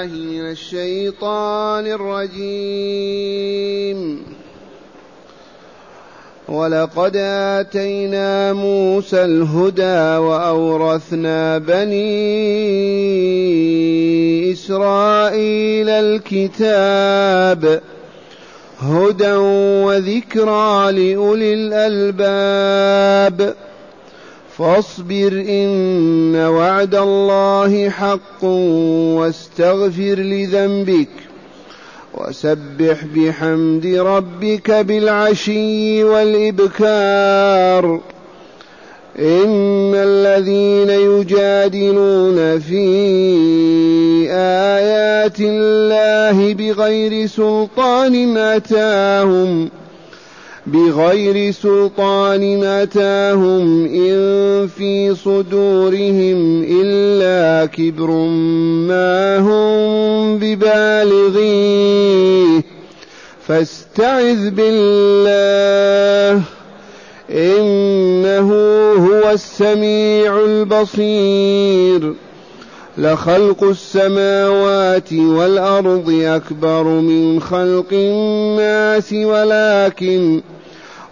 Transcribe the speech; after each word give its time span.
بالله 0.00 0.42
من 0.42 0.50
الشيطان 0.50 1.86
الرجيم. 1.86 3.98
ولقد 6.48 7.16
آتينا 7.16 8.52
موسى 8.52 9.24
الهدى 9.24 10.16
وأورثنا 10.16 11.58
بني 11.58 12.12
إسرائيل 14.52 15.88
الكتاب 15.88 17.80
هدى 18.80 19.32
وذكرى 19.84 20.92
لأولي 20.92 21.54
الألباب. 21.54 23.54
فاصبر 24.60 25.32
إن 25.48 26.36
وعد 26.36 26.94
الله 26.94 27.88
حق 27.88 28.44
واستغفر 28.44 30.14
لذنبك 30.18 31.08
وسبح 32.14 33.04
بحمد 33.16 33.86
ربك 33.86 34.70
بالعشي 34.70 36.04
والإبكار. 36.04 38.00
إن 39.18 39.94
الذين 39.94 40.90
يجادلون 40.90 42.58
في 42.58 42.86
آيات 44.30 45.40
الله 45.40 46.54
بغير 46.54 47.26
سلطان 47.26 48.36
أتاهم 48.36 49.70
بغير 50.72 51.50
سلطان 51.50 52.64
أتاهم 52.64 53.84
إن 53.84 54.68
في 54.68 55.14
صدورهم 55.14 56.64
إلا 56.70 57.66
كبر 57.66 58.10
ما 58.88 59.38
هم 59.38 60.38
ببالغيه. 60.38 61.60
فاستعذ 63.46 64.50
بالله 64.50 66.42
إنه 67.30 68.52
هو 68.92 69.30
السميع 69.30 70.44
البصير. 70.44 72.14
لخلق 72.98 73.64
السماوات 73.64 75.12
والأرض 75.12 76.10
أكبر 76.10 76.84
من 76.84 77.40
خلق 77.40 77.86
الناس 77.92 79.12
ولكن 79.12 80.40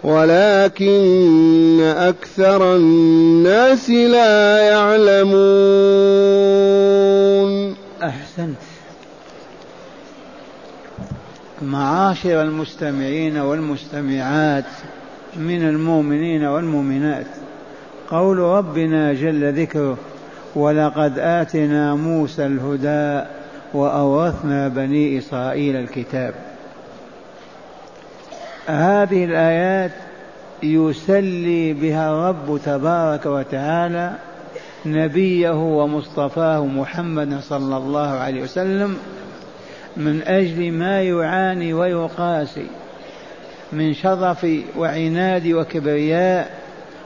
ولكن 0.03 1.79
أكثر 1.81 2.75
الناس 2.75 3.89
لا 3.89 4.59
يعلمون. 4.59 5.29
أحسنت. 8.03 8.57
معاشر 11.61 12.41
المستمعين 12.41 13.37
والمستمعات 13.37 14.65
من 15.35 15.69
المؤمنين 15.69 16.43
والمؤمنات 16.43 17.25
قول 18.09 18.37
ربنا 18.37 19.13
جل 19.13 19.61
ذكره 19.61 19.97
ولقد 20.55 21.19
آتنا 21.19 21.95
موسى 21.95 22.45
الهدى 22.45 23.27
وأورثنا 23.73 24.67
بني 24.67 25.17
إسرائيل 25.17 25.75
الكتاب. 25.75 26.48
هذه 28.69 29.25
الآيات 29.25 29.91
يسلي 30.63 31.73
بها 31.73 32.11
الرب 32.11 32.59
تبارك 32.65 33.25
وتعالى 33.25 34.15
نبيه 34.85 35.49
ومصطفاه 35.49 36.65
محمد 36.65 37.39
صلى 37.39 37.77
الله 37.77 38.07
عليه 38.07 38.41
وسلم 38.41 38.97
من 39.97 40.21
أجل 40.21 40.71
ما 40.71 41.01
يعاني 41.01 41.73
ويقاسي 41.73 42.67
من 43.71 43.93
شرف 43.93 44.47
وعناد 44.77 45.47
وكبرياء 45.47 46.59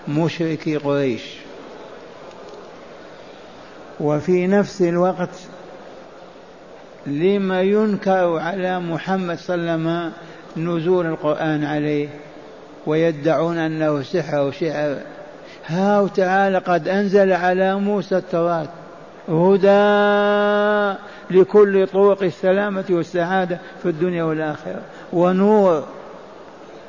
مشركي 0.07 0.77
قريش. 0.77 1.23
وفي 3.99 4.47
نفس 4.47 4.81
الوقت 4.81 5.39
لما 7.07 7.61
ينكر 7.61 8.39
على 8.39 8.79
محمد 8.79 9.37
صلى 9.37 9.55
الله 9.55 9.71
عليه 9.71 9.81
وسلم 9.81 10.13
نزول 10.57 11.05
القرآن 11.05 11.63
عليه 11.63 12.07
ويدعون 12.85 13.57
أنه 13.57 14.01
سحر 14.01 14.47
وشعر 14.47 14.97
ها 15.65 16.07
تعالى 16.07 16.57
قد 16.57 16.87
أنزل 16.87 17.31
على 17.31 17.75
موسى 17.75 18.17
التوراة 18.17 18.67
هدى 19.27 20.99
لكل 21.31 21.87
طرق 21.87 22.23
السلامة 22.23 22.85
والسعادة 22.89 23.59
في 23.83 23.89
الدنيا 23.89 24.23
والآخرة 24.23 24.81
ونور. 25.13 25.83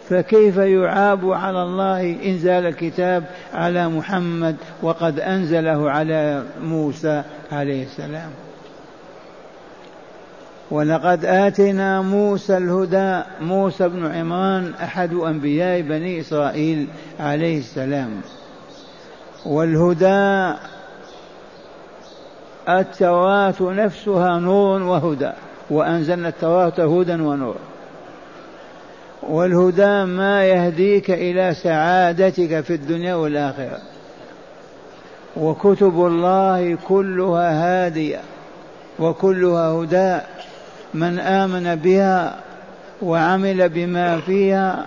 فكيف 0.08 0.56
يعاب 0.56 1.30
على 1.30 1.62
الله 1.62 2.16
إنزال 2.24 2.66
الكتاب 2.66 3.24
على 3.54 3.88
محمد 3.88 4.56
وقد 4.82 5.20
أنزله 5.20 5.90
على 5.90 6.42
موسى 6.62 7.22
عليه 7.52 7.82
السلام؟ 7.82 8.30
ولقد 10.74 11.24
آتينا 11.24 12.02
موسى 12.02 12.56
الهدى 12.56 13.22
موسى 13.40 13.88
بن 13.88 14.06
عمران 14.06 14.72
أحد 14.82 15.14
أنبياء 15.14 15.80
بني 15.80 16.20
إسرائيل 16.20 16.88
عليه 17.20 17.58
السلام. 17.58 18.20
والهدى 19.46 20.54
التوراة 22.68 23.54
نفسها 23.60 24.38
نور 24.38 24.82
وهدى 24.82 25.30
وأنزلنا 25.70 26.28
التوراة 26.28 27.00
هدى 27.00 27.12
ونور. 27.12 27.56
والهدى 29.22 30.04
ما 30.04 30.44
يهديك 30.44 31.10
إلى 31.10 31.54
سعادتك 31.54 32.60
في 32.60 32.74
الدنيا 32.74 33.14
والآخرة. 33.14 33.78
وكتب 35.36 36.06
الله 36.06 36.78
كلها 36.88 37.50
هادية 37.86 38.20
وكلها 38.98 39.68
هدى. 39.68 40.33
من 40.94 41.18
آمن 41.18 41.74
بها 41.74 42.36
وعمل 43.02 43.68
بما 43.68 44.20
فيها 44.20 44.86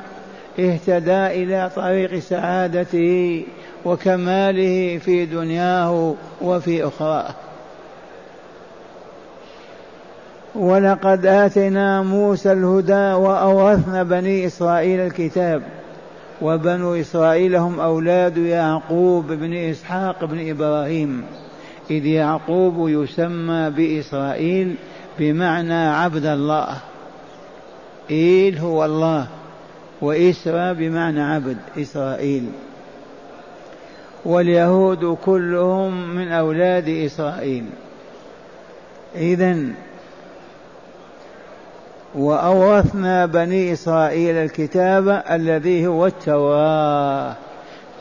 اهتدى 0.60 1.44
إلى 1.44 1.72
طريق 1.76 2.20
سعادته 2.20 3.44
وكماله 3.86 4.98
في 4.98 5.26
دنياه 5.26 6.16
وفي 6.42 6.88
أخراه. 6.88 7.34
ولقد 10.56 11.26
آتينا 11.26 12.02
موسى 12.02 12.52
الهدى 12.52 13.14
وأورثنا 13.14 14.04
بني 14.04 14.46
إسرائيل 14.46 15.00
الكتاب 15.00 15.62
وبنو 16.42 16.96
إسرائيل 16.96 17.56
هم 17.56 17.80
أولاد 17.80 18.38
يعقوب 18.38 19.28
بن 19.28 19.54
إسحاق 19.54 20.26
بن 20.26 20.50
إبراهيم 20.50 21.24
إذ 21.92 22.06
يعقوب 22.06 22.90
يسمى 22.90 23.70
بإسرائيل 23.70 24.76
بمعنى 25.20 25.88
عبد 25.88 26.26
الله. 26.26 26.78
إيل 28.12 28.58
هو 28.58 28.86
الله 28.86 29.28
وإسرى 30.02 30.74
بمعنى 30.74 31.22
عبد 31.22 31.58
إسرائيل. 31.78 32.50
واليهود 34.26 35.18
كلهم 35.26 36.16
من 36.16 36.28
أولاد 36.28 36.90
إسرائيل. 36.90 37.66
إذا 39.16 39.58
وأورثنا 42.16 43.26
بني 43.26 43.74
إسرائيل 43.74 44.36
الكتاب 44.36 45.24
الذي 45.32 45.88
هو 45.88 46.06
التوراة. 46.06 47.36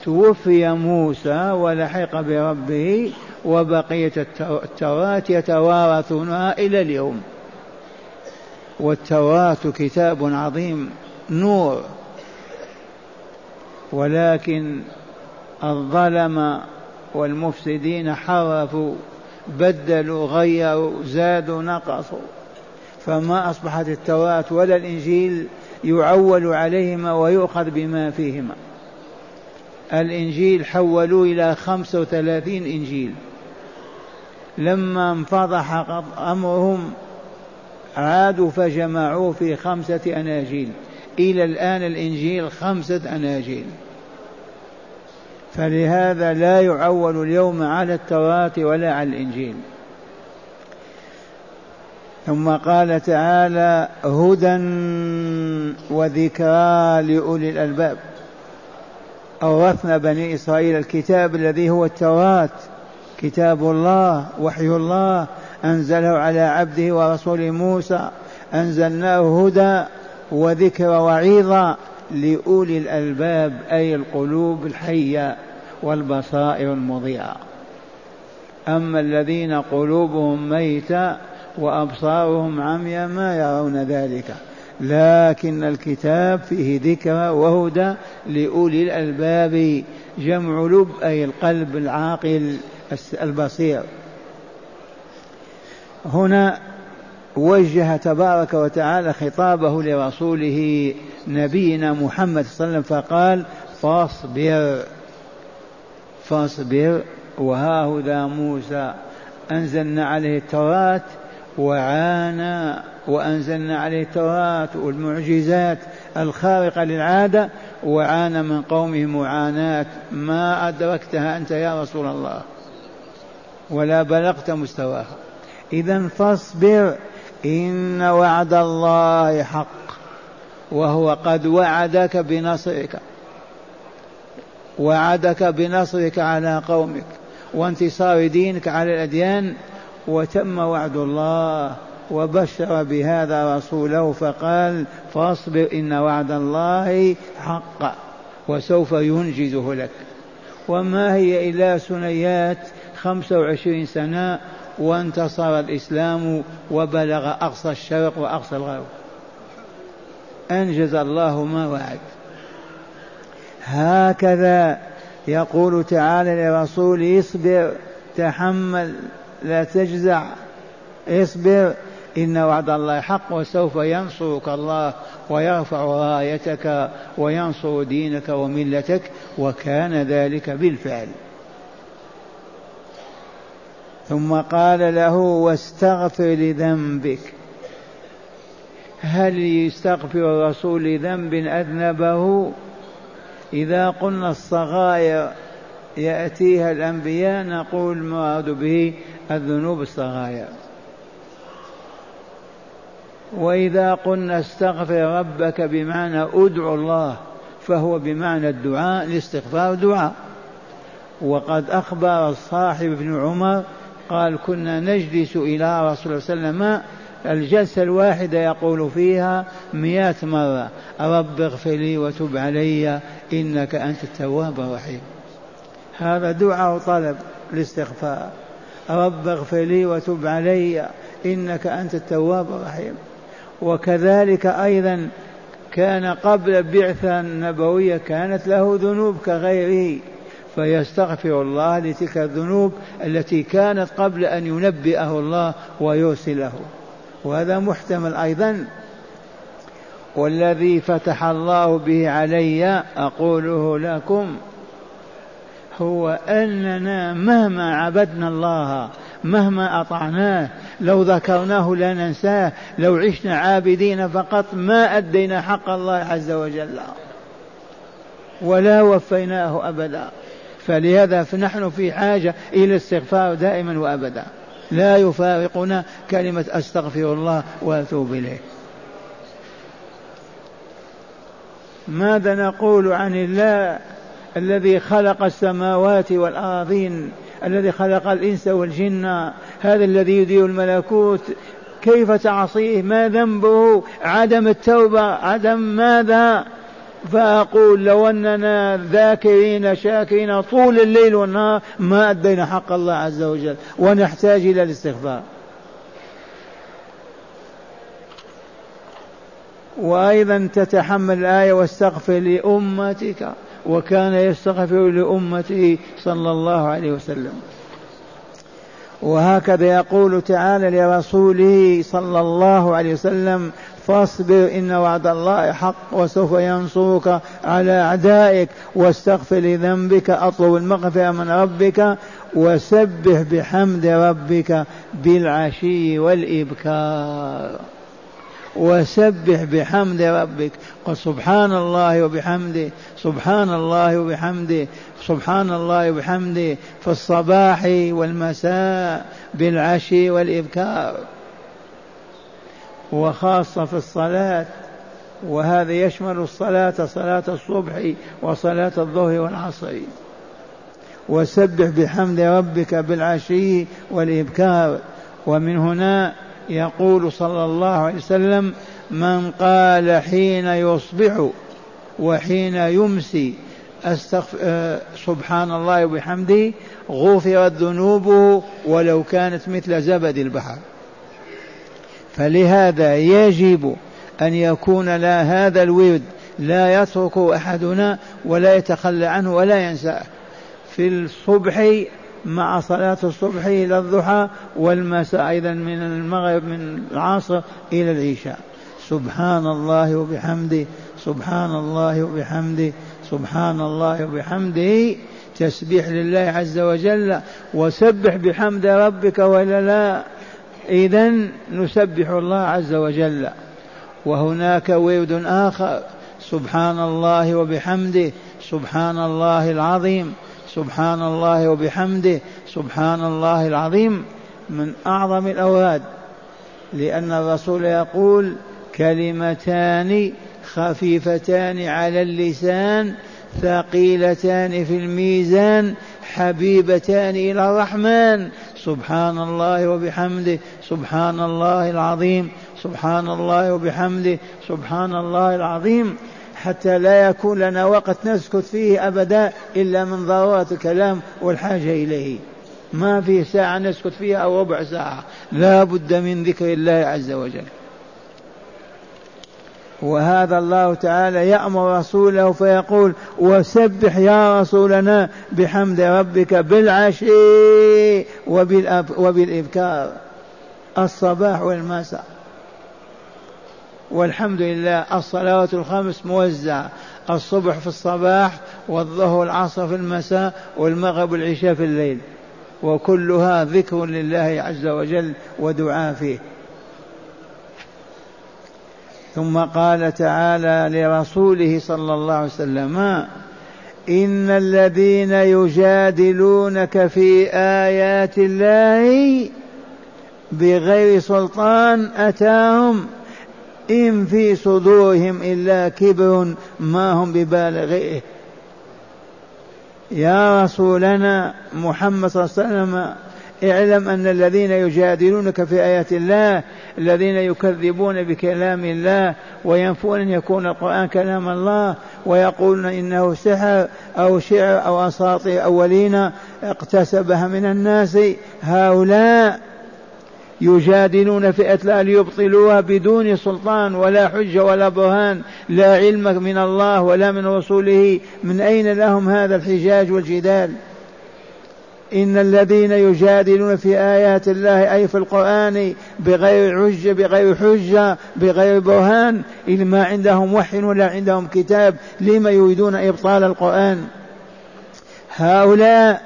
توفي 0.05 0.73
موسى 0.73 1.51
ولحق 1.51 2.21
بربه 2.21 3.13
وبقية 3.47 4.13
التوراة 4.41 5.23
يتوارثونها 5.29 6.59
إلى 6.59 6.81
اليوم. 6.81 7.23
والتوراة 8.81 9.57
كتاب 9.75 10.19
عظيم 10.35 10.91
نور. 11.31 11.83
ولكن 13.93 14.81
الظلم 15.65 16.61
والمفسدين 17.15 18.15
حرفوا 18.15 18.95
بدلوا 19.59 20.27
غيروا 20.27 20.93
زادوا 21.05 21.63
نقصوا. 21.63 22.19
فما 23.07 23.51
أصبحت 23.51 23.89
التوراة 23.89 24.45
ولا 24.51 24.77
الإنجيل 24.77 25.47
يعول 25.85 26.47
عليهما 26.47 27.13
ويؤخذ 27.13 27.71
بما 27.71 28.11
فيهما. 28.11 28.55
الإنجيل 29.93 30.67
حولوه 30.67 31.23
إلى 31.23 31.55
خمسة 31.55 32.01
وثلاثين 32.01 32.65
إنجيل. 32.65 33.15
لما 34.59 35.13
انفضح 35.13 35.73
أمرهم 36.19 36.93
عادوا 37.97 38.51
فجمعوه 38.51 39.33
في 39.33 39.57
خمسة 39.57 40.01
أناجيل. 40.07 40.73
إلى 41.19 41.45
الآن 41.45 41.83
الإنجيل 41.83 42.51
خمسة 42.51 43.17
أناجيل. 43.17 43.65
فلهذا 45.55 46.33
لا 46.33 46.61
يعول 46.61 47.23
اليوم 47.23 47.63
على 47.63 47.95
التوراة 47.95 48.53
ولا 48.59 48.95
على 48.95 49.09
الإنجيل. 49.09 49.55
ثم 52.27 52.57
قال 52.57 53.01
تعالى 53.01 53.89
هدى 54.05 54.57
وذكرى 55.91 57.03
لأولي 57.03 57.51
الألباب. 57.51 57.99
أورثنا 59.43 59.97
بني 59.97 60.35
إسرائيل 60.35 60.77
الكتاب 60.77 61.35
الذي 61.35 61.71
هو 61.71 61.85
التوراة. 61.85 62.51
كتاب 63.19 63.63
الله 63.71 64.27
وحي 64.41 64.67
الله 64.67 65.27
أنزله 65.65 66.09
على 66.09 66.41
عبده 66.41 66.95
ورسوله 66.95 67.51
موسى 67.51 68.11
أنزلناه 68.55 69.47
هدى 69.47 69.85
وذكر 70.33 70.89
وعيظا 70.89 71.77
لأولي 72.11 72.79
الألباب 72.79 73.53
أي 73.73 73.95
القلوب 73.95 74.67
الحية 74.67 75.37
والبصائر 75.83 76.73
المضيئة. 76.73 77.37
أما 78.69 79.01
الذين 79.01 79.53
قلوبهم 79.53 80.49
ميتة 80.49 81.17
وأبصارهم 81.59 82.61
عميا 82.61 83.07
ما 83.07 83.37
يرون 83.37 83.77
ذلك. 83.77 84.35
لكن 84.81 85.65
الكتاب 85.65 86.41
فيه 86.41 86.81
ذكرى 86.93 87.29
وهدى 87.29 87.95
لأولي 88.27 88.83
الألباب 88.83 89.85
جمع 90.19 90.67
لب 90.67 90.89
أي 91.03 91.25
القلب 91.25 91.77
العاقل. 91.77 92.57
البصير. 93.23 93.83
هنا 96.07 96.59
وجه 97.37 97.97
تبارك 97.97 98.55
وتعالى 98.55 99.13
خطابه 99.13 99.83
لرسوله 99.83 100.95
نبينا 101.29 101.93
محمد 101.93 102.45
صلى 102.45 102.67
الله 102.67 102.77
عليه 102.77 102.87
وسلم 102.87 103.03
فقال 103.03 103.45
فاصبر 103.83 104.83
فاصبر 106.25 107.03
وها 107.39 107.85
هدى 107.85 108.35
موسى 108.35 108.95
أنزلنا 109.53 110.07
عليه 110.07 110.39
التوراة 110.39 111.03
وعانى 111.59 112.83
وأنزلنا 113.07 113.79
عليه 113.79 114.03
التوراة 114.03 114.69
والمعجزات 114.75 115.79
الخارقة 116.17 116.85
للعادة 116.85 117.49
وعانى 117.85 118.43
من 118.43 118.63
قومه 118.63 119.07
معاناة 119.07 119.87
ما 120.13 120.69
أدركتها 120.69 121.37
أنت 121.37 121.51
يا 121.51 121.83
رسول 121.83 122.07
الله. 122.07 122.43
ولا 123.71 124.03
بلغت 124.03 124.51
مستواها. 124.51 125.17
إذا 125.73 126.09
فاصبر 126.09 126.95
إن 127.45 128.03
وعد 128.03 128.55
الله 128.55 129.43
حق 129.43 129.67
وهو 130.73 131.19
قد 131.25 131.47
وعدك 131.47 132.17
بنصرك. 132.17 133.01
وعدك 134.79 135.43
بنصرك 135.43 136.19
على 136.19 136.63
قومك 136.69 137.05
وانتصار 137.55 138.27
دينك 138.27 138.69
على 138.69 138.95
الأديان. 138.95 139.55
وتم 140.09 140.59
وعد 140.59 140.97
الله 140.97 141.77
وبشر 142.11 142.83
بهذا 142.83 143.57
رسوله 143.57 144.13
فقال 144.13 144.85
فاصبر 145.15 145.69
إن 145.73 145.93
وعد 145.93 146.31
الله 146.31 147.17
حق 147.41 147.95
وسوف 148.49 148.93
ينجزه 148.93 149.75
لك. 149.75 149.91
وما 150.69 151.15
هي 151.15 151.51
إلا 151.51 151.79
سنيات 151.79 152.59
خمسة 153.07 153.39
وعشرين 153.39 153.87
سنة 153.87 154.41
وانتصر 154.79 155.61
الإسلام 155.61 156.43
وبلغ 156.71 157.29
أقصى 157.29 157.71
الشرق 157.71 158.19
وأقصى 158.19 158.57
الغرب. 158.57 158.85
أنجز 160.51 160.95
الله 160.95 161.45
ما 161.45 161.69
وعد. 161.69 161.99
هكذا 163.65 164.79
يقول 165.29 165.85
تعالى 165.85 166.35
لرسوله 166.35 167.19
اصبر 167.19 167.73
تحمل 168.17 168.95
لا 169.43 169.65
تجزع. 169.65 170.23
اصبر 171.09 171.75
إن 172.19 172.37
وعد 172.37 172.71
الله 172.71 173.01
حق 173.01 173.33
وسوف 173.33 173.77
ينصرك 173.77 174.49
الله 174.49 174.95
ويرفع 175.31 175.85
رايتك 175.85 176.91
وينصر 177.19 177.83
دينك 177.83 178.29
وملتك 178.29 179.03
وكان 179.39 180.03
ذلك 180.03 180.51
بالفعل. 180.51 181.09
ثم 184.09 184.41
قال 184.41 184.95
له 184.95 185.17
واستغفر 185.17 186.25
لذنبك. 186.25 187.19
هل 189.01 189.39
يستغفر 189.39 190.19
الرسول 190.19 190.85
لذنب 190.85 191.35
أذنبه؟ 191.35 192.53
إذا 193.53 193.91
قلنا 193.91 194.31
الصغائر 194.31 195.33
يأتيها 195.97 196.73
الأنبياء 196.73 197.47
نقول 197.47 197.99
المراد 197.99 198.51
به 198.51 198.95
الذنوب 199.31 199.81
الصغائر. 199.81 200.47
وإذا 203.37 203.95
قلنا 203.95 204.41
استغفر 204.41 205.19
ربك 205.19 205.61
بمعنى 205.61 206.23
ادعو 206.23 206.75
الله 206.75 207.17
فهو 207.61 207.99
بمعنى 207.99 208.49
الدعاء 208.49 209.05
الاستغفار 209.05 209.75
دعاء. 209.75 210.13
وقد 211.21 211.71
أخبر 211.71 212.29
الصاحب 212.29 212.93
ابن 212.93 213.21
عمر 213.21 213.63
قال 214.09 214.39
كنا 214.47 214.81
نجلس 214.81 215.37
إلى 215.37 215.93
رسول 215.93 216.13
الله 216.13 216.25
صلى 216.25 216.35
الله 216.35 216.49
عليه 216.49 216.77
وسلم. 216.77 216.83
الجلسة 217.27 217.83
الواحدة 217.83 218.39
يقول 218.39 218.91
فيها 218.91 219.45
مئة 219.75 220.15
مرة 220.23 220.71
رب 221.01 221.41
اغفر 221.41 221.71
لي 221.71 221.99
وتب 221.99 222.37
علي 222.37 223.01
إنك 223.33 223.75
أنت 223.75 224.05
التواب 224.05 224.61
الرحيم. 224.61 225.01
هذا 225.99 226.33
دعاء 226.33 226.79
طلب 226.79 227.17
الاستغفار. 227.53 228.31
رب 228.91 229.29
اغفر 229.29 229.61
لي 229.61 229.87
وتب 229.87 230.27
علي 230.27 230.89
إنك 231.27 231.67
أنت 231.67 231.95
التواب 231.95 232.47
الرحيم. 232.51 232.95
وكذلك 233.63 234.47
أيضا 234.47 235.09
كان 235.73 236.05
قبل 236.05 236.55
البعثة 236.55 237.21
النبوية 237.21 237.97
كانت 237.97 238.47
له 238.47 238.79
ذنوب 238.83 239.17
كغيره. 239.27 240.01
فيستغفر 240.57 241.43
الله 241.43 241.79
لتلك 241.79 242.19
الذنوب 242.19 242.73
التي 243.05 243.43
كانت 243.43 243.89
قبل 243.97 244.25
أن 244.25 244.47
ينبئه 244.47 245.19
الله 245.19 245.55
ويرسله. 245.81 246.53
وهذا 247.25 247.59
محتمل 247.59 248.15
أيضا. 248.15 248.65
والذي 250.17 250.81
فتح 250.81 251.25
الله 251.25 251.79
به 251.79 252.11
علي 252.11 252.83
أقوله 252.97 253.79
لكم 253.79 254.37
هو 255.81 256.19
أننا 256.29 257.15
مهما 257.15 257.77
عبدنا 257.77 258.29
الله 258.29 258.89
مهما 259.25 259.81
أطعناه 259.81 260.49
لو 260.81 261.03
ذكرناه 261.03 261.75
لا 261.75 261.95
ننساه 261.95 262.53
لو 262.79 262.97
عشنا 262.97 263.39
عابدين 263.39 264.09
فقط 264.09 264.45
ما 264.53 264.97
أدينا 264.97 265.41
حق 265.41 265.69
الله 265.69 265.95
عز 265.95 266.31
وجل 266.31 266.79
ولا 268.43 268.83
وفيناه 268.83 269.69
أبدا. 269.69 270.11
فلهذا 270.67 271.23
فنحن 271.23 271.71
في 271.71 271.93
حاجة 271.93 272.35
إلى 272.53 272.65
الاستغفار 272.65 273.35
دائما 273.35 273.79
وأبدا. 273.79 274.25
لا 274.71 274.97
يفارقنا 274.97 275.85
كلمة 276.11 276.45
أستغفر 276.49 277.13
الله 277.13 277.43
وأتوب 277.63 278.13
إليه. 278.13 278.39
ماذا 281.89 282.35
نقول 282.35 282.93
عن 282.93 283.15
الله 283.15 283.79
الذي 284.37 284.81
خلق 284.81 285.23
السماوات 285.23 286.13
والأراضين 286.13 287.13
الذي 287.45 287.73
خلق 287.73 288.07
الإنس 288.07 288.49
والجن 288.49 289.05
هذا 289.61 289.85
الذي 289.85 290.17
يدير 290.19 290.47
الملكوت؟ 290.47 291.21
كيف 291.83 292.13
تعصيه؟ 292.13 292.83
ما 292.83 293.09
ذنبه؟ 293.09 293.83
عدم 294.03 294.49
التوبة. 294.49 295.01
عدم 295.01 295.59
ماذا؟ 295.59 296.45
فأقول 297.13 297.85
لو 297.85 298.09
أننا 298.11 298.77
ذاكرين 298.93 299.75
شاكرين 299.75 300.41
طول 300.41 300.81
الليل 300.81 301.15
والنهار 301.15 301.63
ما 301.79 302.11
أدينا 302.11 302.47
حق 302.47 302.73
الله 302.73 302.93
عز 302.93 303.23
وجل 303.23 303.57
ونحتاج 303.79 304.41
إلى 304.41 304.63
الاستغفار. 304.63 305.23
وأيضا 309.79 310.49
تتحمل 310.55 311.19
الآية 311.19 311.53
واستغفر 311.53 312.19
لأمتك 312.19 313.29
وكان 313.67 314.15
يستغفر 314.15 314.91
لأمته 314.91 315.79
صلى 316.05 316.31
الله 316.31 316.69
عليه 316.69 316.93
وسلم. 316.93 317.41
وهكذا 319.03 319.67
يقول 319.67 320.23
تعالى 320.23 320.71
لرسوله 320.71 321.83
صلى 321.83 322.21
الله 322.21 322.77
عليه 322.77 322.93
وسلم 322.93 323.53
فاصبر 323.87 324.51
إن 324.55 324.73
وعد 324.73 325.07
الله 325.07 325.53
حق 325.53 325.75
وسوف 325.93 326.33
ينصرك 326.33 327.21
على 327.45 327.81
أعدائك 327.81 328.49
واستغفر 328.75 329.37
لذنبك 329.37 330.11
أطلب 330.11 330.57
المغفرة 330.57 331.11
من 331.11 331.31
ربك 331.31 331.99
وسبح 332.35 333.23
بحمد 333.33 333.87
ربك 333.87 334.65
بالعشي 334.95 335.99
والإبكار. 335.99 337.61
وسبح 338.57 339.43
بحمد 339.43 340.03
ربك. 340.03 340.53
قل 340.85 340.97
سبحان 340.97 341.53
الله 341.53 342.05
وبحمده 342.05 342.71
سبحان 343.03 343.55
الله 343.55 344.01
وبحمده 344.01 344.67
سبحان 345.07 345.51
الله 345.51 345.91
وبحمده 345.91 346.57
في 346.81 346.89
الصباح 346.89 347.65
والمساء 347.65 349.07
بالعشي 349.35 350.11
والإبكار. 350.11 351.16
وخاصة 352.93 353.65
في 353.65 353.77
الصلاة 353.77 354.47
وهذا 355.27 355.73
يشمل 355.73 356.17
الصلاة 356.17 356.87
صلاة 356.87 357.25
الصبح 357.29 357.93
وصلاة 358.23 358.73
الظهر 358.79 359.21
والعصر. 359.21 359.73
وسبح 361.09 361.69
بحمد 361.69 362.21
ربك 362.21 362.75
بالعشي 362.75 363.67
والإبكار. 363.91 364.79
ومن 365.27 365.57
هنا 365.59 366.15
يقول 366.49 367.13
صلى 367.13 367.45
الله 367.45 367.77
عليه 367.77 367.97
وسلم 367.97 368.55
من 368.91 369.31
قال 369.31 370.03
حين 370.03 370.47
يصبح 370.47 371.29
وحين 371.99 372.55
يمسي 372.55 373.35
أستغفر 373.85 374.39
آه، 374.43 374.81
سبحان 375.07 375.51
الله 375.51 375.87
وبحمده 375.87 376.53
غفرت 376.91 377.53
ذنوبه 377.53 378.43
ولو 378.67 379.03
كانت 379.03 379.49
مثل 379.49 379.83
زبد 379.83 380.19
البحر. 380.19 380.59
فلهذا 382.17 382.97
يجب 382.97 383.77
أن 384.23 384.35
يكون 384.35 384.97
لا 384.97 385.23
هذا 385.23 385.63
الورد 385.63 386.03
لا 386.39 386.83
يترك 386.83 387.19
أحدنا 387.19 387.99
ولا 388.25 388.55
يتخلى 388.55 389.07
عنه 389.07 389.35
ولا 389.35 389.71
ينساه 389.71 390.03
في 390.77 390.89
الصبح 390.89 391.85
مع 392.25 392.61
صلاة 392.61 392.99
الصبح 393.05 393.47
إلى 393.47 393.79
الضحى 393.79 394.29
والمساء 394.57 395.29
أيضا 395.29 395.53
من 395.53 395.83
المغرب 395.83 396.45
من 396.45 396.83
العصر 396.93 397.41
إلى 397.73 397.91
العشاء. 397.91 398.39
سبحان 398.89 399.47
الله 399.47 399.97
وبحمده 399.97 400.65
سبحان 401.05 401.51
الله 401.51 402.05
وبحمده 402.05 402.73
سبحان 403.11 403.61
الله 403.61 404.05
وبحمده. 404.05 404.97
تسبيح 405.39 405.89
لله 405.89 406.33
عز 406.37 406.59
وجل 406.59 407.21
وسبح 407.55 408.17
بحمد 408.17 408.67
ربك 408.67 409.19
ولا 409.19 409.61
لا. 409.61 410.03
إذا 410.69 411.13
نسبح 411.53 412.09
الله 412.09 412.37
عز 412.37 412.75
وجل 412.75 413.29
وهناك 414.07 414.69
ورد 414.69 415.23
آخر 415.27 415.83
سبحان 416.21 416.79
الله 416.79 417.35
وبحمده 417.35 418.11
سبحان 418.51 418.99
الله 418.99 419.51
العظيم 419.51 420.15
سبحان 420.55 421.03
الله 421.03 421.51
وبحمده 421.51 422.21
سبحان 422.47 423.05
الله 423.05 423.47
العظيم 423.47 424.05
من 424.51 424.73
أعظم 424.87 425.27
الأوراد 425.27 425.83
لأن 426.73 427.13
الرسول 427.13 427.65
يقول 427.65 428.37
كلمتان 428.77 430.13
خفيفتان 430.55 431.63
على 431.63 432.03
اللسان 432.03 432.95
ثقيلتان 433.43 434.65
في 434.65 434.77
الميزان 434.77 435.75
حبيبتان 436.03 437.17
إلى 437.17 437.51
الرحمن. 437.51 438.29
سبحان 438.67 439.19
الله 439.19 439.69
وبحمده 439.69 440.39
سبحان 440.69 441.21
الله 441.21 441.71
العظيم 441.71 442.31
سبحان 442.63 443.09
الله 443.09 443.55
وبحمده 443.55 444.19
سبحان 444.49 444.95
الله 444.95 445.35
العظيم 445.37 445.97
حتى 446.35 446.79
لا 446.79 447.09
يكون 447.09 447.39
لنا 447.39 447.65
وقت 447.65 447.97
نسكت 448.07 448.37
فيه 448.37 448.89
أبدا 448.89 449.33
إلا 449.57 449.85
من 449.85 450.07
ضرورة 450.07 450.47
الكلام 450.53 451.01
والحاجة 451.23 451.73
إليه. 451.85 452.19
ما 452.73 453.01
في 453.01 453.25
ساعة 453.25 453.59
نسكت 453.59 453.93
فيها 453.99 454.19
أو 454.19 454.41
ربع 454.41 454.65
ساعة. 454.65 455.05
لا 455.33 455.65
بد 455.65 455.95
من 455.95 456.25
ذكر 456.25 456.53
الله 456.53 456.73
عز 456.73 457.11
وجل. 457.13 457.45
وهذا 459.83 460.39
الله 460.39 460.75
تعالى 460.75 461.29
يأمر 461.29 461.79
رسوله 461.79 462.33
فيقول 462.33 462.95
وسبح 463.19 463.97
يا 463.97 464.41
رسولنا 464.41 465.11
بحمد 465.33 465.81
ربك 465.81 466.35
بالعشي 466.35 468.05
وبالإبكار 468.97 469.93
الصباح 470.79 471.43
والمساء 471.43 472.05
والحمد 473.91 474.43
لله 474.43 474.87
الصلوات 474.93 475.55
الخمس 475.55 476.07
موزعة 476.07 476.71
الصبح 477.11 477.59
في 477.59 477.67
الصباح 477.67 478.41
والظهر 478.69 479.19
والعصر 479.19 479.69
في 479.69 479.75
المساء 479.75 480.33
والمغرب 480.57 481.13
والعشاء 481.13 481.55
في 481.55 481.65
الليل. 481.65 481.99
وكلها 482.63 483.45
ذكر 483.45 483.85
لله 483.85 484.43
عز 484.47 484.67
وجل 484.67 485.13
ودعاء 485.39 485.95
فيه. 485.95 486.19
ثم 489.17 489.39
قال 489.39 489.95
تعالى 489.95 490.69
لرسوله 490.73 491.59
صلى 491.59 491.95
الله 491.95 492.15
عليه 492.15 492.27
وسلم 492.27 492.77
إن 493.89 494.31
الذين 494.31 495.13
يجادلونك 495.13 496.87
في 496.87 497.29
آيات 497.33 498.19
الله 498.19 499.29
بغير 500.33 501.01
سلطان 501.01 501.91
أتاهم 501.97 502.87
إن 503.71 504.07
في 504.07 504.37
صدورهم 504.37 505.23
إلا 505.23 505.69
كبر 505.69 506.35
ما 506.61 506.93
هم 506.93 507.13
ببالغيه. 507.13 508.01
يا 509.91 510.45
رسولنا 510.45 511.35
محمد 511.55 512.11
صلى 512.11 512.25
الله 512.25 512.35
عليه 512.39 512.49
وسلم 512.49 512.95
اعلم 513.45 513.89
أن 513.89 514.07
الذين 514.07 514.51
يجادلونك 514.51 515.45
في 515.45 515.55
آيات 515.55 515.93
الله 515.93 516.43
الذين 516.79 517.17
يكذبون 517.17 518.03
بكلام 518.03 518.65
الله 518.65 519.15
وينفون 519.45 520.01
أن 520.01 520.09
يكون 520.09 520.47
القرآن 520.47 520.89
كلام 520.89 521.29
الله 521.29 521.75
ويقولون 522.07 522.67
إنه 522.67 523.15
سحر 523.15 523.69
أو 523.99 524.19
شعر 524.19 524.67
أو 524.67 524.89
أساطير 524.89 525.45
أولين 525.45 526.11
اقتسبها 526.43 527.29
من 527.29 527.45
الناس. 527.45 527.99
هؤلاء 528.43 529.41
يجادلون 530.41 531.33
في 531.33 531.55
الله 531.55 531.83
ليبطلوها 531.83 532.61
بدون 532.61 533.17
سلطان 533.17 533.75
ولا 533.75 534.09
حجة 534.09 534.45
ولا 534.45 534.69
برهان 534.69 535.23
لا 535.49 535.77
علم 535.77 536.23
من 536.23 536.39
الله 536.39 536.83
ولا 536.83 537.13
من 537.13 537.27
رسوله. 537.27 538.01
من 538.25 538.41
أين 538.41 538.73
لهم 538.73 539.09
هذا 539.09 539.37
الحجاج 539.37 539.93
والجدال؟ 539.93 540.51
إن 541.95 542.17
الذين 542.17 542.73
يجادلون 542.73 543.57
في 543.57 543.79
آيات 543.79 544.29
الله 544.29 544.75
أي 544.75 544.89
في 544.89 544.95
القرآن 544.99 545.75
بغير 545.99 546.71
حجة 546.71 546.93
بغير 546.93 547.35
حجة 547.35 547.99
بغير 548.17 548.61
برهان 548.61 549.23
إذ 549.49 549.65
ما 549.65 549.85
عندهم 549.85 550.35
وحي 550.35 550.63
ولا 550.63 550.91
عندهم 550.91 551.27
كتاب 551.27 551.77
لما 552.01 552.31
يريدون 552.31 552.75
إبطال 552.75 553.25
القرآن؟ 553.25 553.87
هؤلاء 555.17 556.03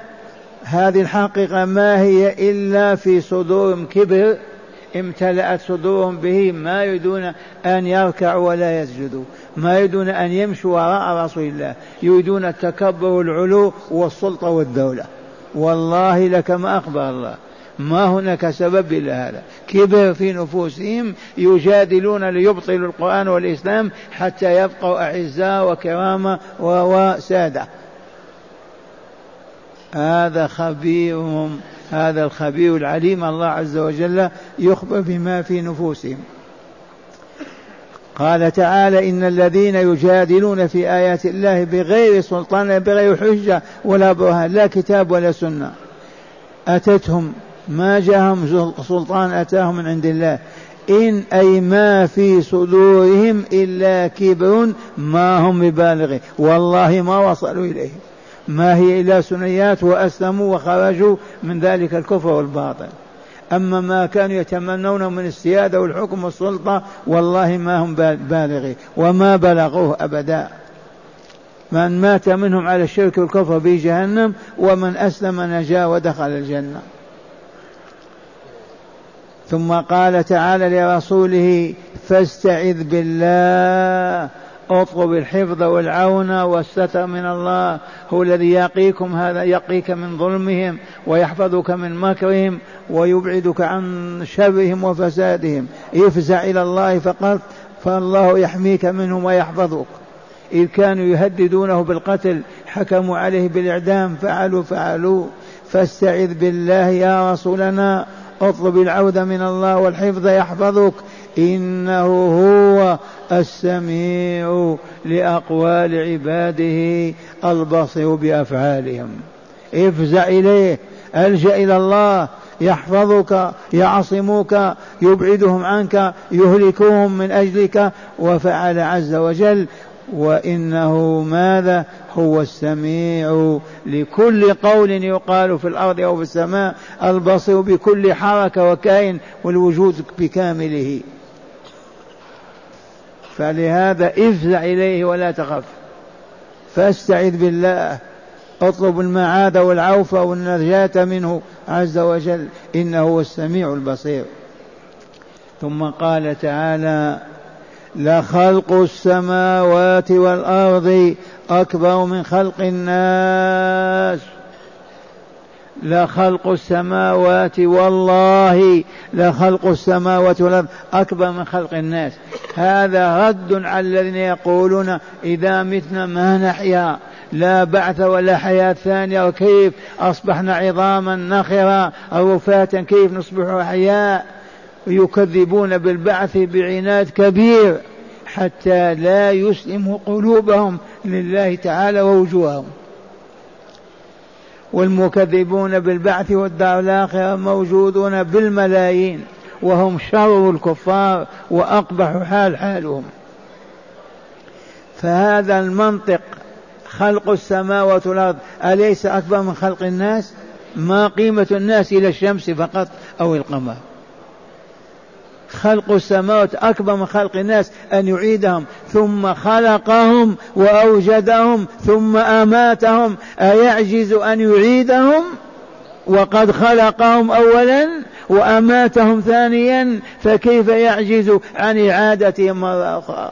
هذه 0.63 1.01
الحقيقة 1.01 1.65
ما 1.65 1.99
هي 1.99 2.51
إلا 2.51 2.95
في 2.95 3.21
صدورهم 3.21 3.85
كبر 3.85 4.37
امتلأت 4.95 5.61
صدورهم 5.61 6.17
به 6.17 6.51
ما 6.51 6.83
يريدون 6.83 7.33
أن 7.65 7.87
يركعوا 7.87 8.47
ولا 8.47 8.81
يسجدوا 8.81 9.23
ما 9.57 9.77
يريدون 9.77 10.09
أن 10.09 10.31
يمشوا 10.31 10.73
وراء 10.73 11.25
رسول 11.25 11.43
الله 11.43 11.75
يريدون 12.03 12.45
التكبر 12.45 13.07
والعلو 13.07 13.73
والسلطة 13.91 14.49
والدولة. 14.49 15.20
والله 15.55 16.27
لك 16.27 16.51
ما 16.51 16.77
أخبر 16.77 17.09
الله. 17.09 17.35
ما 17.79 18.05
هناك 18.05 18.49
سبب 18.49 18.93
إلا 18.93 19.29
هذا. 19.29 19.43
كبر 19.67 20.13
في 20.13 20.33
نفوسهم 20.33 21.13
يجادلون 21.37 22.29
ليبطلوا 22.29 22.87
القرآن 22.87 23.27
والإسلام 23.27 23.91
حتى 24.11 24.63
يبقوا 24.63 24.99
أعزاء 25.03 25.71
وكرامة 25.71 26.39
وسادة. 26.59 27.67
هذا 29.93 30.47
خبيرهم 30.47 31.59
هذا 31.91 32.23
الخبير 32.23 32.75
العليم 32.75 33.23
الله 33.23 33.45
عز 33.45 33.77
وجل 33.77 34.29
يخبر 34.59 35.01
بما 35.01 35.41
في 35.41 35.61
نفوسهم. 35.61 36.17
قال 38.15 38.51
تعالى 38.51 39.09
إن 39.09 39.23
الذين 39.23 39.75
يجادلون 39.75 40.67
في 40.67 40.77
آيات 40.77 41.25
الله 41.25 41.63
بغير 41.63 42.21
سلطان 42.21 42.79
بغير 42.79 43.17
حجة 43.17 43.61
ولا 43.85 44.11
برهان 44.11 44.51
لا 44.51 44.67
كتاب 44.67 45.11
ولا 45.11 45.31
سنة. 45.31 45.71
أتتهم 46.67 47.33
ما 47.67 47.99
جاءهم 47.99 48.73
سلطان 48.87 49.31
أتاهم 49.31 49.75
من 49.75 49.87
عند 49.87 50.05
الله. 50.05 50.39
إن 50.89 51.23
أي 51.33 51.61
ما 51.61 52.07
في 52.07 52.41
صدورهم 52.41 53.43
إلا 53.53 54.07
كبر 54.07 54.73
ما 54.97 55.37
هم 55.39 55.69
ببالغه 55.69 56.19
والله 56.39 57.01
ما 57.01 57.31
وصلوا 57.31 57.65
إليه 57.65 57.89
ما 58.47 58.75
هي 58.75 59.01
إلا 59.01 59.21
سنيات 59.21 59.83
وأسلموا 59.83 60.55
وخرجوا 60.55 61.15
من 61.43 61.59
ذلك 61.59 61.93
الكفر 61.93 62.27
والباطل. 62.27 62.87
أما 63.51 63.81
ما 63.81 64.05
كانوا 64.05 64.35
يتمنون 64.35 65.13
من 65.13 65.25
السيادة 65.25 65.81
والحكم 65.81 66.23
والسلطة 66.23 66.83
والله 67.07 67.57
ما 67.57 67.79
هم 67.79 67.95
بالغين 68.15 68.75
وما 68.97 69.35
بلغوه 69.35 69.97
أبدا. 69.99 70.47
من 71.71 72.01
مات 72.01 72.29
منهم 72.29 72.67
على 72.67 72.83
الشرك 72.83 73.17
والكفر 73.17 73.59
في 73.59 73.77
جهنم 73.77 74.33
ومن 74.57 74.97
أسلم 74.97 75.41
نجا 75.41 75.85
ودخل 75.85 76.29
الجنة. 76.29 76.81
ثم 79.49 79.73
قال 79.73 80.23
تعالى 80.23 80.69
لرسوله 80.69 81.73
فاستعذ 82.07 82.83
بالله 82.83 84.29
اطلب 84.71 85.13
الحفظ 85.13 85.63
والعون 85.63 86.41
والستر 86.41 87.05
من 87.05 87.25
الله 87.25 87.79
هو 88.09 88.23
الذي 88.23 88.51
يقيكم 88.51 89.15
هذا 89.15 89.43
يقيك 89.43 89.91
من 89.91 90.17
ظلمهم 90.17 90.77
ويحفظك 91.07 91.69
من 91.71 91.95
مكرهم 91.95 92.59
ويبعدك 92.89 93.61
عن 93.61 94.21
شرهم 94.25 94.83
وفسادهم. 94.83 95.67
افزع 95.95 96.43
إلى 96.43 96.61
الله 96.61 96.99
فقط 96.99 97.39
فالله 97.83 98.39
يحميك 98.39 98.85
منهم 98.85 99.23
ويحفظك. 99.23 99.85
إذ 100.53 100.65
كانوا 100.65 101.05
يهددونه 101.05 101.81
بالقتل 101.81 102.41
حكموا 102.65 103.17
عليه 103.17 103.49
بالإعدام 103.49 104.15
فعلوا 104.21 104.63
فعلوا. 104.63 105.25
فاستعذ 105.69 106.33
بالله 106.33 106.87
يا 106.87 107.33
رسولنا 107.33 108.05
اطلب 108.41 108.77
العودة 108.77 109.25
من 109.25 109.41
الله 109.41 109.77
والحفظ 109.77 110.27
يحفظك. 110.27 110.93
إنه 111.37 112.05
هو 112.05 112.97
السميع 113.31 114.75
لأقوال 115.05 116.11
عباده 116.11 117.13
البصير 117.45 118.15
بأفعالهم. 118.15 119.09
افزع 119.73 120.27
إليه 120.27 120.79
ألجأ 121.15 121.55
إلى 121.55 121.77
الله 121.77 122.27
يحفظك 122.61 123.51
يعصمك 123.73 124.75
يبعدهم 125.01 125.65
عنك 125.65 126.13
يهلكهم 126.31 127.17
من 127.17 127.31
أجلك. 127.31 127.91
وفعل 128.19 128.79
عز 128.79 129.15
وجل 129.15 129.67
وإنه 130.13 131.21
ماذا؟ 131.21 131.85
هو 132.13 132.41
السميع 132.41 133.59
لكل 133.85 134.53
قول 134.53 134.91
يقال 134.91 135.59
في 135.59 135.67
الأرض 135.67 135.99
أو 135.99 136.15
في 136.15 136.21
السماء 136.21 136.75
البصير 137.03 137.61
بكل 137.61 138.13
حركة 138.13 138.71
وكائن 138.71 139.17
والوجود 139.43 139.95
بكامله. 140.19 141.01
فلهذا 143.41 144.07
افزع 144.07 144.63
إليه 144.63 145.05
ولا 145.05 145.31
تخف. 145.31 145.63
فاستعذ 146.75 147.37
بالله. 147.37 147.97
اطلب 148.61 148.99
المعاذ 148.99 149.57
والعوف 149.57 150.13
والنجاة 150.13 151.05
منه 151.05 151.41
عز 151.67 151.97
وجل. 151.97 152.47
إنه 152.75 153.01
هو 153.01 153.21
السميع 153.21 153.73
البصير. 153.73 154.23
ثم 155.61 155.83
قال 155.83 156.39
تعالى 156.41 157.17
لخلق 157.95 158.71
السماوات 158.73 160.11
والأرض 160.11 161.15
أكبر 161.49 162.05
من 162.05 162.23
خلق 162.23 162.59
الناس. 162.59 164.19
لخلق 165.83 166.47
السماوات 166.47 167.59
والله 167.59 168.83
لخلق 169.13 169.65
السماوات 169.65 170.41
والأرض 170.41 170.67
أكبر 170.93 171.31
من 171.31 171.45
خلق 171.45 171.73
الناس. 171.73 172.13
هذا 172.55 173.27
رد 173.27 173.65
على 173.65 173.87
الذين 173.87 174.15
يقولون 174.15 174.97
إذا 175.23 175.63
متنا 175.63 176.05
ما 176.05 176.37
نحيا 176.37 176.97
لا 177.33 177.63
بعث 177.63 177.99
ولا 177.99 178.37
حياة 178.37 178.73
ثانية 178.73 179.27
وكيف 179.27 179.73
أصبحنا 179.99 180.55
عظاما 180.55 181.15
نخرة 181.15 181.93
أو 182.13 182.35
رفاة 182.35 182.65
كيف 182.65 183.13
نصبح 183.13 183.45
أحياء؟ 183.47 184.25
يكذبون 184.87 185.77
بالبعث 185.77 186.37
بعناد 186.37 187.09
كبير 187.09 187.77
حتى 188.25 188.93
لا 188.95 189.31
يسلموا 189.31 189.97
قلوبهم 190.05 190.77
لله 191.05 191.55
تعالى 191.55 192.01
ووجوههم. 192.01 192.65
والمكذبون 194.73 195.79
بالبعث 195.79 196.31
والدار 196.31 196.79
الآخرة 196.79 197.35
موجودون 197.35 198.23
بالملايين 198.23 199.25
وهم 199.61 199.97
شر 200.11 200.49
الكفار 200.49 201.27
وأقبح 201.51 202.23
حال 202.23 202.57
حالهم. 202.57 203.03
فهذا 205.01 205.59
المنطق 205.59 206.21
خلق 206.85 207.29
السماوات 207.29 208.07
والأرض. 208.07 208.35
أليس 208.63 209.05
أكبر 209.05 209.41
من 209.41 209.53
خلق 209.53 209.83
الناس؟ 209.83 210.33
ما 210.75 211.07
قيمة 211.07 211.47
الناس 211.51 211.91
إلى 211.91 212.07
الشمس 212.07 212.49
فقط 212.49 212.87
أو 213.21 213.35
القمر؟ 213.35 213.75
خلق 215.53 215.91
السماوات 215.91 216.55
أكبر 216.55 216.95
من 216.95 217.05
خلق 217.05 217.35
الناس 217.35 217.71
أن 217.93 218.07
يعيدهم 218.07 218.65
ثم 218.87 219.33
خلقهم 219.33 220.35
وأوجدهم 220.55 221.67
ثم 221.85 222.17
أماتهم. 222.17 223.17
أيعجز 223.39 224.13
أن 224.13 224.39
يعيدهم؟ 224.39 225.23
وقد 226.07 226.51
خلقهم 226.51 227.31
أولا 227.31 227.89
وأماتهم 228.29 229.21
ثانيا 229.21 229.99
فكيف 230.23 230.67
يعجز 230.67 231.39
عن 231.55 231.89
إعادتهم 231.89 232.61
مرة 232.61 232.99
أخرى؟ 232.99 233.31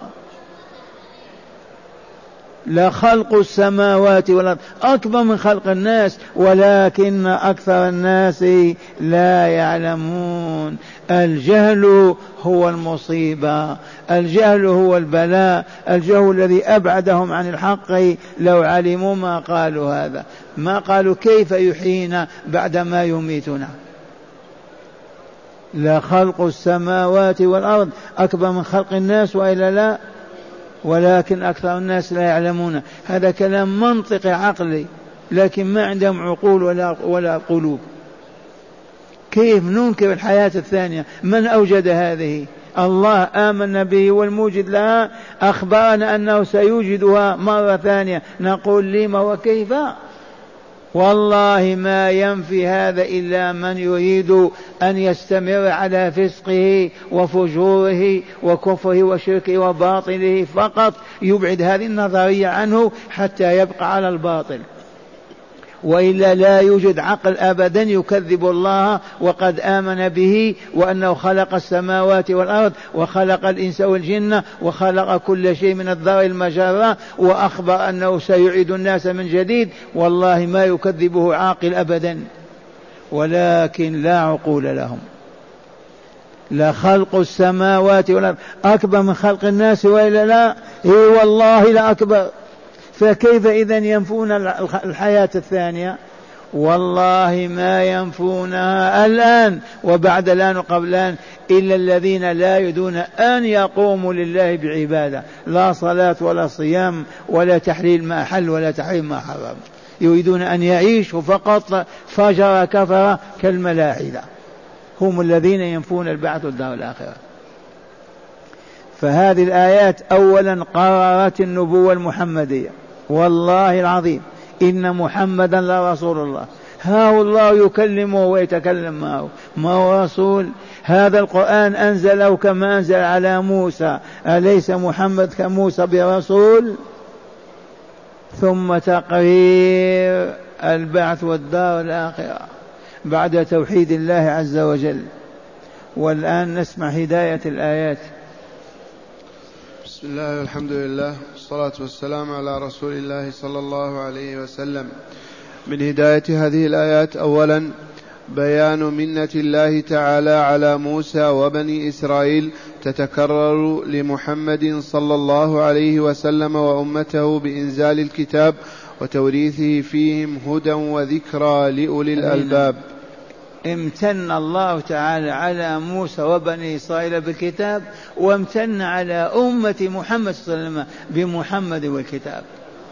لخلق 2.67 3.33
السماوات 3.33 4.29
والأرض. 4.29 4.57
أكبر 4.83 5.23
من 5.23 5.37
خلق 5.37 5.67
الناس 5.67 6.17
ولكن 6.35 7.25
أكثر 7.25 7.89
الناس 7.89 8.43
لا 9.01 9.47
يعلمون. 9.47 10.77
الجهل 11.11 12.15
هو 12.41 12.69
المصيبة 12.69 13.77
الجهل 14.11 14.65
هو 14.65 14.97
البلاء 14.97 15.65
الجهل 15.89 16.31
الذي 16.31 16.63
أبعدهم 16.63 17.31
عن 17.31 17.49
الحق 17.49 17.91
لو 18.39 18.61
علموا 18.61 19.15
ما 19.15 19.39
قالوا 19.39 20.05
هذا. 20.05 20.25
ما 20.57 20.79
قالوا 20.79 21.15
كيف 21.15 21.51
يحيينا 21.51 22.27
بعدما 22.47 23.03
يميتنا؟ 23.03 23.67
لخلق 25.73 26.41
السماوات 26.41 27.41
والأرض 27.41 27.89
أكبر 28.17 28.51
من 28.51 28.63
خلق 28.63 28.93
الناس 28.93 29.35
وإلا 29.35 29.71
لا؟ 29.71 29.97
ولكن 30.83 31.43
أكثر 31.43 31.77
الناس 31.77 32.13
لا 32.13 32.21
يعلمون. 32.21 32.81
هذا 33.07 33.31
كلام 33.31 33.79
منطقي 33.79 34.29
عقلي 34.29 34.85
لكن 35.31 35.65
ما 35.65 35.85
عندهم 35.85 36.21
عقول 36.21 36.63
ولا 36.63 36.95
ولا 37.03 37.37
قلوب. 37.37 37.79
كيف 39.31 39.63
ننكر 39.63 40.13
الحياة 40.13 40.51
الثانية؟ 40.55 41.05
من 41.23 41.47
أوجد 41.47 41.87
هذه؟ 41.87 42.45
الله 42.77 43.27
آمن 43.35 43.83
به 43.83 44.11
والموجد 44.11 44.69
لها. 44.69 45.11
أخبرنا 45.41 46.15
أنه 46.15 46.43
سيوجدها 46.43 47.35
مرة 47.35 47.77
ثانية. 47.77 48.21
نقول 48.39 48.91
لما 48.91 49.19
وكيف؟ 49.19 49.73
والله 50.93 51.75
ما 51.77 52.11
ينفي 52.11 52.67
هذا 52.67 53.01
إلا 53.01 53.53
من 53.53 53.77
يريد 53.77 54.49
أن 54.81 54.97
يستمر 54.97 55.67
على 55.67 56.11
فسقه 56.11 56.89
وفجوره 57.11 58.21
وكفره 58.43 59.03
وشركه 59.03 59.57
وباطله 59.57 60.45
فقط. 60.55 60.93
يبعد 61.21 61.61
هذه 61.61 61.85
النظرية 61.85 62.47
عنه 62.47 62.91
حتى 63.09 63.57
يبقى 63.57 63.95
على 63.95 64.09
الباطل. 64.09 64.59
وإلا 65.83 66.35
لا 66.35 66.59
يوجد 66.59 66.99
عقل 66.99 67.37
ابدا 67.37 67.81
يكذب 67.81 68.45
الله 68.45 68.99
وقد 69.21 69.59
آمن 69.59 70.09
به 70.09 70.55
وأنه 70.73 71.13
خلق 71.13 71.53
السماوات 71.53 72.31
والأرض 72.31 72.73
وخلق 72.95 73.45
الإنس 73.45 73.81
والجن 73.81 74.41
وخلق 74.61 75.17
كل 75.17 75.55
شيء 75.55 75.73
من 75.73 75.89
الذر 75.89 76.21
المجره 76.21 76.97
وأخبر 77.17 77.89
أنه 77.89 78.19
سيعيد 78.19 78.71
الناس 78.71 79.05
من 79.05 79.27
جديد. 79.27 79.69
والله 79.95 80.45
ما 80.45 80.65
يكذبه 80.65 81.35
عاقل 81.35 81.73
ابدا. 81.73 82.19
ولكن 83.11 84.01
لا 84.01 84.19
عقول 84.19 84.63
لهم. 84.63 84.99
لخلق 86.51 87.15
السماوات 87.15 88.11
والأرض. 88.11 88.35
أكبر 88.65 89.01
من 89.01 89.13
خلق 89.13 89.45
الناس 89.45 89.85
وإلا 89.85 90.25
لا؟ 90.25 90.55
إي 90.85 90.91
والله 90.91 91.71
لاكبر 91.71 92.29
فكيف 92.99 93.47
إذا 93.47 93.77
ينفون 93.77 94.31
الحياة 94.85 95.29
الثانية؟ 95.35 95.97
والله 96.53 97.47
ما 97.51 97.83
ينفونها 97.83 99.05
الآن 99.05 99.59
وبعد 99.83 100.29
الآن 100.29 100.57
وقبل 100.57 100.87
الآن 100.87 101.15
إلا 101.51 101.75
الذين 101.75 102.31
لا 102.31 102.57
يريدون 102.57 102.95
أن 103.19 103.45
يقوموا 103.45 104.13
لله 104.13 104.55
بعبادة. 104.55 105.23
لا 105.47 105.73
صلاة 105.73 106.15
ولا 106.21 106.47
صيام 106.47 107.05
ولا 107.29 107.57
تحليل 107.57 108.03
ما 108.03 108.23
حل 108.23 108.49
ولا 108.49 108.71
تحريم 108.71 109.09
ما 109.09 109.19
حرم. 109.19 109.55
يريدون 110.01 110.41
أن 110.41 110.63
يعيشوا 110.63 111.21
فقط 111.21 111.85
فجر 112.07 112.65
كفر 112.65 113.17
كالملاحدة. 113.41 114.21
هم 115.01 115.21
الذين 115.21 115.61
ينفون 115.61 116.07
البعث 116.07 116.45
والدار 116.45 116.73
الآخرة. 116.73 117.13
فهذه 119.01 119.43
الآيات 119.43 120.01
أولا 120.11 120.63
قررت 120.73 121.41
النبوة 121.41 121.93
المحمدية. 121.93 122.69
والله 123.09 123.79
العظيم 123.79 124.21
إن 124.61 124.95
محمدا 124.95 125.61
لرسول 125.61 126.19
الله. 126.19 126.45
ها 126.81 127.21
الله 127.21 127.65
يكلمه 127.65 128.25
ويتكلم 128.25 128.93
معه. 128.93 129.29
ما 129.57 129.69
هو 129.69 130.03
رسول؟ 130.03 130.49
هذا 130.83 131.19
القرآن 131.19 131.75
أنزله 131.75 132.37
كما 132.37 132.77
أنزل 132.77 132.95
على 132.95 133.41
موسى. 133.41 133.99
أليس 134.27 134.69
محمد 134.69 135.33
كموسى 135.33 135.85
برسول؟ 135.85 136.75
ثم 138.41 138.77
تقرير 138.77 140.33
البعث 140.63 141.23
والدار 141.23 141.81
الآخرة 141.81 142.39
بعد 143.05 143.45
توحيد 143.45 143.91
الله 143.91 144.13
عز 144.13 144.57
وجل. 144.57 145.01
والآن 145.97 146.59
نسمع 146.59 146.87
هداية 146.87 147.41
الآيات. 147.45 147.97
بسم 149.99 150.07
الله 150.07 150.39
والحمد 150.39 150.71
لله 150.71 151.15
والصلاة 151.33 151.71
والسلام 151.79 152.31
على 152.31 152.57
رسول 152.57 152.93
الله 152.93 153.31
صلى 153.31 153.59
الله 153.59 153.99
عليه 153.99 154.37
وسلم. 154.43 154.87
من 155.67 155.81
هداية 155.81 156.23
هذه 156.29 156.65
الآيات 156.65 157.15
أولا 157.15 157.69
بيان 158.35 158.79
منة 158.79 159.29
الله 159.35 159.79
تعالى 159.79 160.29
على 160.31 160.77
موسى 160.77 161.25
وبني 161.27 161.89
إسرائيل 161.89 162.51
تتكرر 162.83 163.85
لمحمد 163.85 164.79
صلى 164.79 165.15
الله 165.15 165.61
عليه 165.61 165.99
وسلم 165.99 166.55
وأمته 166.55 167.39
بإنزال 167.39 167.99
الكتاب 167.99 168.55
وتوريثه 169.01 169.81
فيهم 169.81 170.37
هدى 170.47 170.73
وذكرى 170.73 171.71
لأولي 171.71 172.13
الألباب. 172.13 172.75
امتن 173.65 174.31
الله 174.31 174.79
تعالى 174.79 175.31
على 175.31 175.79
موسى 175.79 176.21
وبني 176.21 176.75
إسرائيل 176.75 177.21
بالكتاب 177.21 177.83
وامتن 178.17 178.81
على 178.81 179.13
أمة 179.13 179.75
محمد 179.81 180.33
صلى 180.33 180.55
الله 180.55 180.65
عليه 180.65 180.69
وسلم 180.69 180.85
بمحمد 181.09 181.85
والكتاب. 181.85 182.43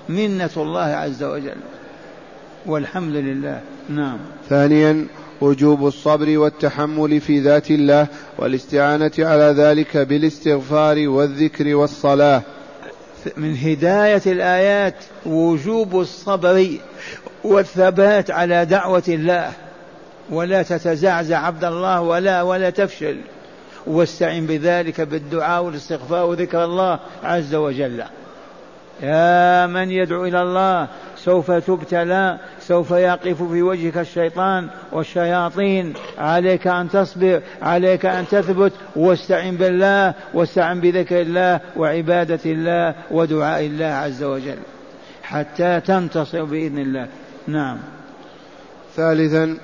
منة 0.09 0.49
الله 0.57 0.85
عز 0.85 1.23
وجل. 1.23 1.57
والحمد 2.65 3.15
لله. 3.15 3.61
نعم. 3.89 4.17
ثانيا 4.49 5.07
وجوب 5.41 5.87
الصبر 5.87 6.37
والتحمل 6.37 7.21
في 7.21 7.39
ذات 7.39 7.71
الله 7.71 8.07
والاستعانة 8.37 9.11
على 9.19 9.53
ذلك 9.57 9.97
بالاستغفار 9.97 11.07
والذكر 11.07 11.75
والصلاة. 11.75 12.41
من 13.37 13.57
هداية 13.57 14.21
الآيات 14.25 14.95
وجوب 15.25 15.99
الصبر 15.99 16.67
والثبات 17.43 18.31
على 18.31 18.65
دعوة 18.65 19.03
الله. 19.07 19.66
ولا 20.29 20.63
تتزعزع 20.63 21.37
عبد 21.37 21.63
الله 21.63 22.01
ولا 22.01 22.41
ولا 22.41 22.69
تفشل. 22.69 23.17
واستعن 23.87 24.45
بذلك 24.45 25.01
بالدعاء 25.01 25.63
والاستغفار 25.63 26.25
وذكر 26.25 26.63
الله 26.63 26.99
عز 27.23 27.55
وجل. 27.55 28.03
يا 29.01 29.67
من 29.67 29.91
يدعو 29.91 30.25
إلى 30.25 30.41
الله 30.41 30.87
سوف 31.17 31.51
تبتلى 31.51 32.37
سوف 32.59 32.91
يقف 32.91 33.43
في 33.43 33.61
وجهك 33.61 33.97
الشيطان 33.97 34.67
والشياطين. 34.91 35.93
عليك 36.17 36.67
أن 36.67 36.89
تصبر 36.89 37.41
عليك 37.61 38.05
أن 38.05 38.27
تثبت. 38.27 38.73
واستعن 38.95 39.57
بالله 39.57 40.13
واستعن 40.33 40.79
بذكر 40.79 41.21
الله 41.21 41.59
وعبادة 41.75 42.39
الله 42.45 42.95
ودعاء 43.11 43.65
الله 43.65 43.85
عز 43.85 44.23
وجل. 44.23 44.59
حتى 45.23 45.79
تنتصر 45.79 46.43
بإذن 46.43 46.79
الله. 46.79 47.07
نعم. 47.47 47.77
ثالثا 48.95 49.57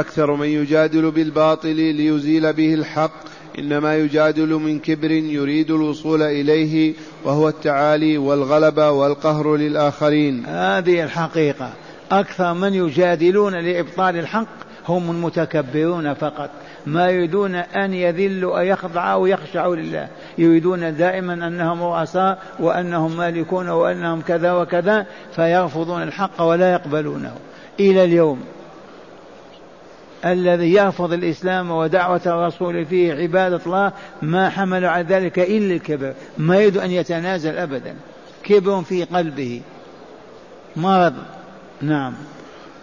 أكثر 0.00 0.34
من 0.34 0.48
يجادل 0.48 1.10
بالباطل 1.10 1.76
ليزيل 1.76 2.52
به 2.52 2.74
الحق. 2.74 3.36
إنما 3.58 3.96
يجادل 3.96 4.48
من 4.48 4.78
كبر 4.78 5.10
يريد 5.10 5.70
الوصول 5.70 6.22
إليه 6.22 6.94
وهو 7.24 7.48
التعالي 7.48 8.18
والغلبة 8.18 8.90
والقهر 8.90 9.56
للآخرين. 9.56 10.46
هذه 10.46 11.02
الحقيقة. 11.02 11.70
أكثر 12.12 12.54
من 12.54 12.74
يجادلون 12.74 13.54
لإبطال 13.54 14.18
الحق 14.18 14.48
هم 14.88 15.10
المتكبرون 15.10 16.14
فقط. 16.14 16.50
ما 16.86 17.10
يريدون 17.10 17.54
أن 17.54 17.94
يذلوا 17.94 18.58
أو 18.58 18.64
يخضعوا 18.64 19.12
أو 19.12 19.26
يخشعوا 19.26 19.76
لله. 19.76 20.08
يريدون 20.38 20.96
دائما 20.96 21.32
أنهم 21.32 21.82
رؤساء 21.82 22.38
وأنهم 22.60 23.16
مالكون 23.16 23.68
وأنهم 23.68 24.20
كذا 24.20 24.52
وكذا 24.52 25.06
فيرفضون 25.36 26.02
الحق 26.02 26.42
ولا 26.42 26.72
يقبلونه. 26.72 27.32
إلى 27.80 28.04
اليوم. 28.04 28.55
الذي 30.24 30.72
يرفض 30.72 31.12
الإسلام 31.12 31.70
ودعوة 31.70 32.20
الرسول 32.26 32.86
فيه 32.86 33.14
عبادة 33.14 33.60
الله 33.66 33.92
ما 34.22 34.48
حمل 34.50 34.84
على 34.84 35.04
ذلك 35.04 35.38
إلا 35.38 35.74
الكبر 35.74 36.14
ما 36.38 36.56
يريد 36.56 36.76
أن 36.76 36.90
يتنازل 36.90 37.56
أبدا. 37.56 37.94
كبر 38.44 38.82
في 38.82 39.04
قلبه. 39.04 39.60
مرض. 40.76 41.14
نعم. 41.82 42.14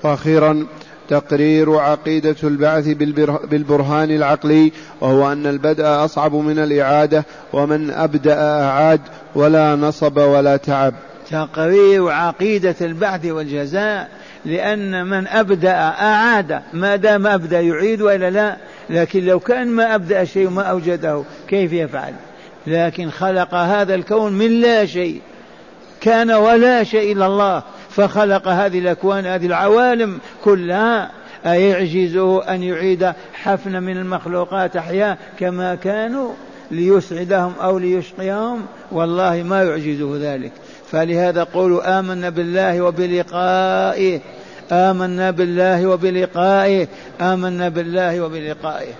وأخيرا 0.03 0.67
تقرير 1.09 1.75
عقيدة 1.75 2.35
البعث 2.43 2.87
بالبرهان 3.43 4.11
العقلي 4.11 4.71
وهو 5.01 5.31
أن 5.31 5.47
البدء 5.47 5.85
أصعب 5.85 6.35
من 6.35 6.59
الإعادة 6.59 7.25
ومن 7.53 7.91
أبدأ 7.91 8.63
أعاد 8.63 9.01
ولا 9.35 9.75
نصب 9.75 10.17
ولا 10.17 10.57
تعب. 10.57 10.93
تقرير 11.31 12.09
عقيدة 12.09 12.75
البعث 12.81 13.25
والجزاء 13.25 14.09
لأن 14.45 15.05
من 15.05 15.27
أبدأ 15.27 15.73
أعاد 15.75 16.61
ما 16.73 16.95
دام 16.95 17.27
أبدأ 17.27 17.61
يعيد 17.61 18.01
وإلا 18.01 18.29
لا 18.29 18.57
لكن 18.89 19.25
لو 19.25 19.39
كان 19.39 19.67
ما 19.67 19.95
أبدأ 19.95 20.23
شيء 20.23 20.47
وما 20.47 20.61
أوجده 20.61 21.23
كيف 21.47 21.73
يفعل؟ 21.73 22.13
لكن 22.67 23.09
خلق 23.09 23.55
هذا 23.55 23.95
الكون 23.95 24.33
من 24.33 24.61
لا 24.61 24.85
شيء 24.85 25.21
كان 26.01 26.31
ولا 26.31 26.83
شيء 26.83 27.11
إلا 27.11 27.25
الله 27.25 27.63
فخلق 27.89 28.47
هذه 28.47 28.79
الأكوان 28.79 29.25
هذه 29.25 29.45
العوالم 29.45 30.19
كلها 30.43 31.11
أيعجزه 31.45 32.43
أن 32.43 32.63
يعيد 32.63 33.13
حفنة 33.33 33.79
من 33.79 33.97
المخلوقات 33.97 34.75
أحياء 34.75 35.17
كما 35.39 35.75
كانوا 35.75 36.31
ليسعدهم 36.71 37.53
أو 37.61 37.77
ليشقيهم؟ 37.77 38.65
والله 38.91 39.43
ما 39.43 39.63
يعجزه 39.63 40.17
ذلك. 40.21 40.51
فلهذا 40.93 41.43
قولوا 41.43 41.99
آمنا 41.99 42.29
بالله 42.29 42.81
وبلقائه 42.81 44.19
آمنا 44.71 45.31
بالله 45.31 45.87
وبلقائه 45.87 46.87
آمنا 47.21 47.69
بالله 47.69 48.21
وبلقائه. 48.21 48.93